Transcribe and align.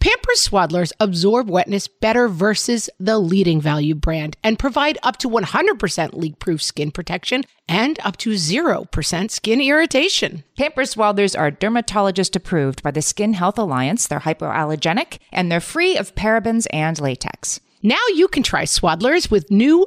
Pampers 0.00 0.48
Swaddlers 0.48 0.92
absorb 0.98 1.50
wetness 1.50 1.86
better 1.86 2.26
versus 2.26 2.88
the 2.98 3.18
leading 3.18 3.60
value 3.60 3.94
brand 3.94 4.34
and 4.42 4.58
provide 4.58 4.96
up 5.02 5.18
to 5.18 5.28
100% 5.28 6.14
leak 6.14 6.38
proof 6.38 6.62
skin 6.62 6.90
protection 6.90 7.44
and 7.68 7.98
up 8.02 8.16
to 8.16 8.30
0% 8.30 9.30
skin 9.30 9.60
irritation. 9.60 10.42
Pampers 10.56 10.94
Swaddlers 10.94 11.38
are 11.38 11.50
dermatologist 11.50 12.34
approved 12.34 12.82
by 12.82 12.90
the 12.90 13.02
Skin 13.02 13.34
Health 13.34 13.58
Alliance. 13.58 14.06
They're 14.06 14.20
hypoallergenic 14.20 15.18
and 15.32 15.52
they're 15.52 15.60
free 15.60 15.98
of 15.98 16.14
parabens 16.14 16.66
and 16.72 16.98
latex. 16.98 17.60
Now 17.82 18.00
you 18.14 18.26
can 18.26 18.42
try 18.42 18.64
Swaddlers 18.64 19.30
with 19.30 19.50
new 19.50 19.86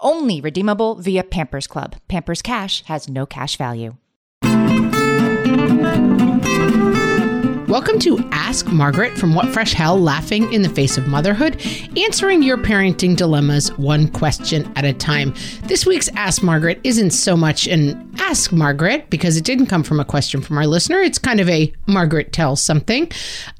Only 0.00 0.40
redeemable 0.40 0.94
via 0.94 1.24
Pampers 1.24 1.66
Club. 1.66 1.96
Pampers 2.06 2.40
Cash 2.40 2.84
has 2.84 3.08
no 3.08 3.26
cash 3.26 3.56
value. 3.56 3.96
Welcome 7.68 7.98
to 7.98 8.18
Ask 8.30 8.68
Margaret 8.68 9.18
from 9.18 9.34
What 9.34 9.48
Fresh 9.48 9.74
Hell 9.74 10.00
Laughing 10.00 10.50
in 10.52 10.62
the 10.62 10.68
Face 10.68 10.96
of 10.96 11.06
Motherhood, 11.06 11.60
answering 11.98 12.42
your 12.42 12.56
parenting 12.56 13.16
dilemmas 13.16 13.76
one 13.76 14.08
question 14.08 14.72
at 14.76 14.84
a 14.84 14.92
time. 14.92 15.34
This 15.64 15.84
week's 15.84 16.08
Ask 16.10 16.42
Margaret 16.42 16.80
isn't 16.84 17.10
so 17.10 17.36
much 17.36 17.66
an 17.66 18.10
Ask 18.20 18.52
Margaret 18.52 19.10
because 19.10 19.36
it 19.36 19.44
didn't 19.44 19.66
come 19.66 19.82
from 19.82 20.00
a 20.00 20.04
question 20.04 20.40
from 20.40 20.58
our 20.58 20.66
listener. 20.66 21.00
It's 21.00 21.18
kind 21.18 21.40
of 21.40 21.48
a 21.50 21.72
Margaret 21.86 22.32
tells 22.32 22.62
something. 22.62 23.10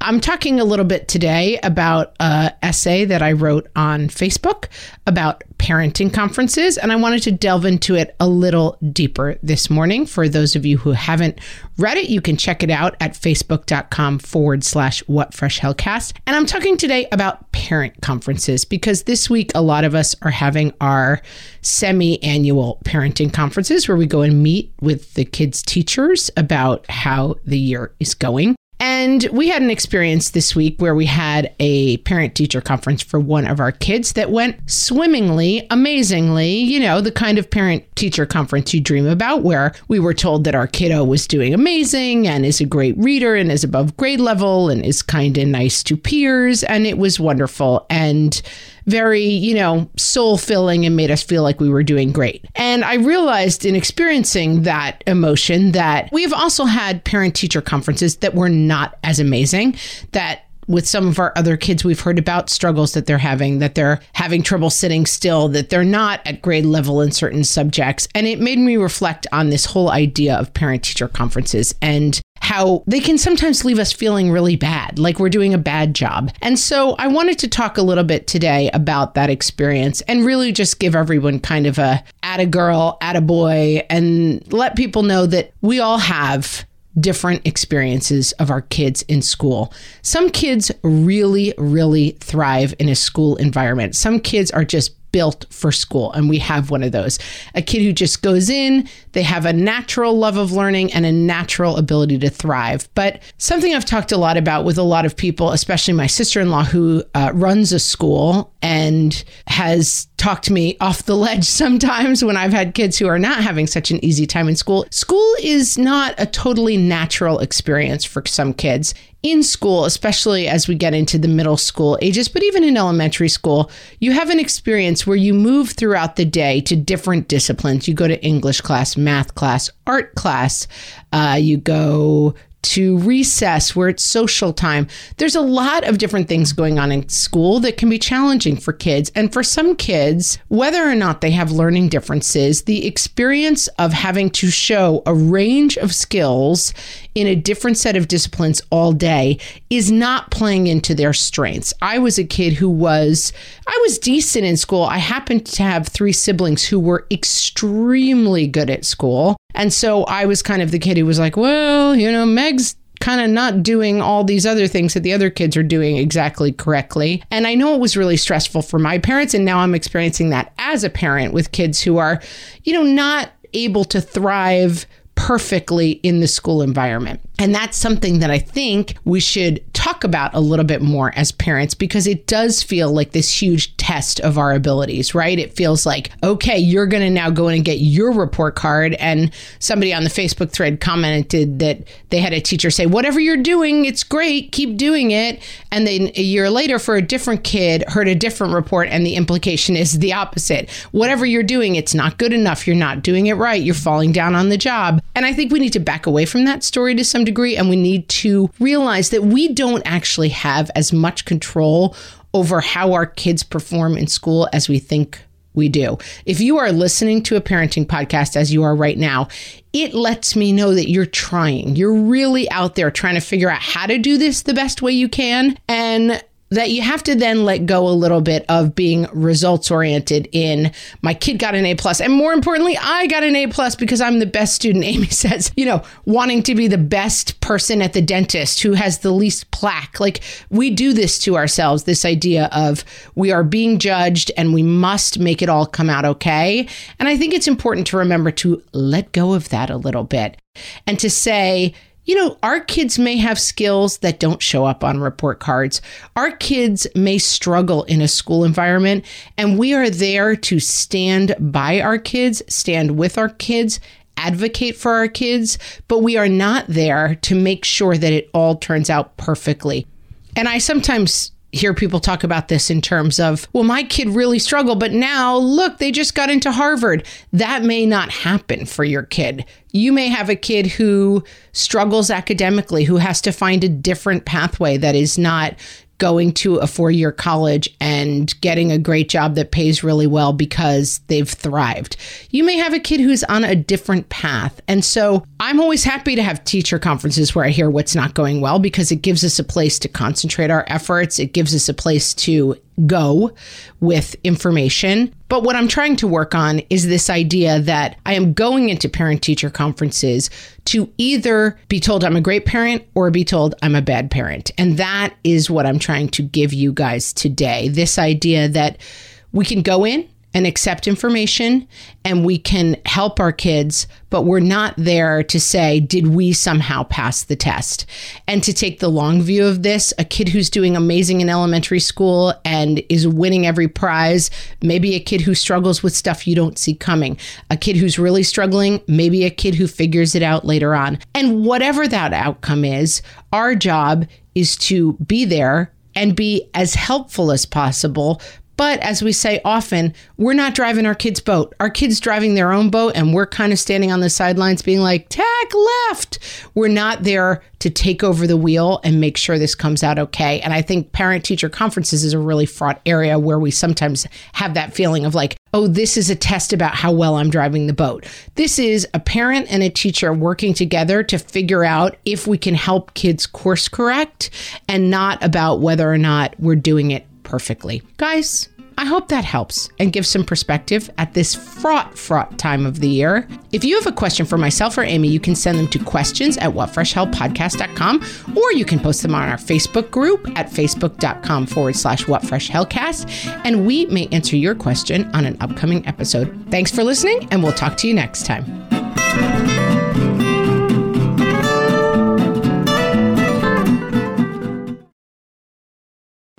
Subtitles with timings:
[0.01, 4.69] I'm talking a little bit today about an essay that I wrote on Facebook
[5.05, 10.05] about parenting conferences, and I wanted to delve into it a little deeper this morning.
[10.07, 11.39] For those of you who haven't
[11.77, 16.17] read it, you can check it out at facebook.com forward slash what fresh hellcast.
[16.25, 20.31] And I'm talking today about parent conferences because this week a lot of us are
[20.31, 21.21] having our
[21.61, 27.35] semi annual parenting conferences where we go and meet with the kids' teachers about how
[27.45, 28.55] the year is going.
[28.99, 33.17] And we had an experience this week where we had a parent teacher conference for
[33.17, 38.25] one of our kids that went swimmingly, amazingly, you know, the kind of parent teacher
[38.25, 42.45] conference you dream about, where we were told that our kiddo was doing amazing and
[42.45, 45.95] is a great reader and is above grade level and is kind and nice to
[45.95, 46.63] peers.
[46.63, 47.85] And it was wonderful.
[47.89, 48.41] And
[48.89, 52.45] very, you know, soul filling and made us feel like we were doing great.
[52.55, 58.33] And I realized in experiencing that emotion that we've also had parent teacher conferences that
[58.33, 59.75] were not as amazing,
[60.11, 63.73] that with some of our other kids we've heard about struggles that they're having that
[63.73, 68.27] they're having trouble sitting still that they're not at grade level in certain subjects and
[68.27, 72.99] it made me reflect on this whole idea of parent teacher conferences and how they
[72.99, 76.31] can sometimes leave us feeling really bad, like we're doing a bad job.
[76.41, 80.51] And so I wanted to talk a little bit today about that experience and really
[80.51, 85.03] just give everyone kind of a at a girl, at a boy, and let people
[85.03, 86.65] know that we all have
[86.99, 89.73] different experiences of our kids in school.
[90.01, 93.95] Some kids really, really thrive in a school environment.
[93.95, 96.11] Some kids are just built for school.
[96.13, 97.19] And we have one of those.
[97.55, 101.11] A kid who just goes in, they have a natural love of learning and a
[101.11, 102.87] natural ability to thrive.
[102.95, 106.39] But something I've talked a lot about with a lot of people, especially my sister
[106.39, 112.23] in law who uh, runs a school and has talked me off the ledge sometimes
[112.23, 114.85] when I've had kids who are not having such an easy time in school.
[114.91, 120.75] School is not a totally natural experience for some kids in school, especially as we
[120.75, 123.69] get into the middle school ages, but even in elementary school,
[123.99, 127.87] you have an experience where you move throughout the day to different disciplines.
[127.87, 130.67] You go to English class, math class, art class,
[131.11, 134.87] uh, you go to recess where it's social time.
[135.17, 138.73] There's a lot of different things going on in school that can be challenging for
[138.73, 139.11] kids.
[139.15, 144.29] And for some kids, whether or not they have learning differences, the experience of having
[144.31, 146.73] to show a range of skills
[147.15, 149.37] in a different set of disciplines all day
[149.69, 151.73] is not playing into their strengths.
[151.81, 153.33] I was a kid who was
[153.67, 154.83] I was decent in school.
[154.83, 159.37] I happened to have three siblings who were extremely good at school.
[159.59, 162.77] And so I was kind of the kid who was like, well, you know, Meg's
[163.01, 166.53] kind of not doing all these other things that the other kids are doing exactly
[166.53, 167.21] correctly.
[167.29, 169.33] And I know it was really stressful for my parents.
[169.33, 172.21] And now I'm experiencing that as a parent with kids who are,
[172.63, 174.85] you know, not able to thrive
[175.15, 177.19] perfectly in the school environment.
[177.39, 181.31] And that's something that I think we should talk about a little bit more as
[181.31, 185.39] parents because it does feel like this huge test of our abilities, right?
[185.39, 188.95] It feels like, okay, you're going to now go in and get your report card.
[188.95, 193.37] And somebody on the Facebook thread commented that they had a teacher say, whatever you're
[193.37, 195.41] doing, it's great, keep doing it.
[195.71, 198.89] And then a year later, for a different kid, heard a different report.
[198.89, 200.69] And the implication is the opposite.
[200.91, 202.67] Whatever you're doing, it's not good enough.
[202.67, 203.61] You're not doing it right.
[203.61, 205.01] You're falling down on the job.
[205.15, 207.55] And I think we need to back away from that story to some degree.
[207.55, 211.95] And we need to realize that we don't actually have as much control
[212.33, 215.21] over how our kids perform in school as we think
[215.53, 215.97] we do.
[216.25, 219.27] If you are listening to a parenting podcast as you are right now,
[219.73, 221.75] it lets me know that you're trying.
[221.75, 224.91] You're really out there trying to figure out how to do this the best way
[224.91, 225.57] you can.
[225.67, 230.27] And that you have to then let go a little bit of being results oriented
[230.31, 232.01] in my kid got an A plus.
[232.01, 235.51] And more importantly I got an A plus because I'm the best student Amy says
[235.55, 239.49] you know wanting to be the best person at the dentist who has the least
[239.51, 239.99] plaque.
[239.99, 242.83] Like we do this to ourselves this idea of
[243.15, 246.67] we are being judged and we must make it all come out okay.
[246.99, 250.37] And I think it's important to remember to let go of that a little bit
[250.87, 251.73] and to say
[252.09, 255.79] you know, our kids may have skills that don't show up on report cards.
[256.15, 259.05] Our kids may struggle in a school environment,
[259.37, 263.79] and we are there to stand by our kids, stand with our kids,
[264.17, 268.55] advocate for our kids, but we are not there to make sure that it all
[268.55, 269.85] turns out perfectly.
[270.35, 274.39] And I sometimes hear people talk about this in terms of, well, my kid really
[274.39, 277.05] struggled, but now look, they just got into Harvard.
[277.33, 279.45] That may not happen for your kid.
[279.71, 284.77] You may have a kid who struggles academically, who has to find a different pathway
[284.77, 285.55] that is not
[285.99, 290.33] going to a four year college and getting a great job that pays really well
[290.33, 291.95] because they've thrived.
[292.31, 294.59] You may have a kid who's on a different path.
[294.67, 298.41] And so I'm always happy to have teacher conferences where I hear what's not going
[298.41, 301.19] well because it gives us a place to concentrate our efforts.
[301.19, 302.55] It gives us a place to
[302.87, 303.31] go
[303.79, 305.13] with information.
[305.29, 308.89] But what I'm trying to work on is this idea that I am going into
[308.89, 310.29] parent teacher conferences
[310.65, 314.51] to either be told I'm a great parent or be told I'm a bad parent.
[314.57, 317.69] And that is what I'm trying to give you guys today.
[317.69, 318.79] This idea that
[319.31, 321.67] we can go in and accept information
[322.05, 326.83] and we can help our kids, but we're not there to say, did we somehow
[326.83, 327.85] pass the test?
[328.27, 331.79] And to take the long view of this, a kid who's doing amazing in elementary
[331.79, 334.29] school and is winning every prize,
[334.61, 337.17] maybe a kid who struggles with stuff you don't see coming,
[337.49, 340.99] a kid who's really struggling, maybe a kid who figures it out later on.
[341.15, 343.01] And whatever that outcome is,
[343.33, 348.21] our job is to be there and be as helpful as possible,
[348.59, 351.55] but as we say often, we're not driving our kids' boat.
[351.61, 354.81] Our kids driving their own boat, and we're kind of standing on the sidelines being
[354.81, 355.53] like, tack
[355.87, 356.19] left.
[356.55, 360.41] We're not there to take over the wheel and make sure this comes out okay.
[360.41, 364.55] And I think parent teacher conferences is a really fraught area where we sometimes have
[364.55, 367.73] that feeling of like, oh, this is a test about how well I'm driving the
[367.73, 368.05] boat.
[368.35, 372.55] This is a parent and a teacher working together to figure out if we can
[372.55, 374.29] help kids course correct
[374.67, 377.83] and not about whether or not we're doing it perfectly.
[377.97, 378.49] Guys,
[378.79, 382.87] I hope that helps and gives some perspective at this fraught, fraught time of the
[382.87, 383.27] year.
[383.51, 386.37] If you have a question for myself or Amy, you can send them to questions
[386.37, 388.05] at whatfreshhellpodcast.com
[388.37, 393.67] or you can post them on our Facebook group at facebook.com forward slash whatfreshhellcast and
[393.67, 396.47] we may answer your question on an upcoming episode.
[396.49, 398.68] Thanks for listening and we'll talk to you next time.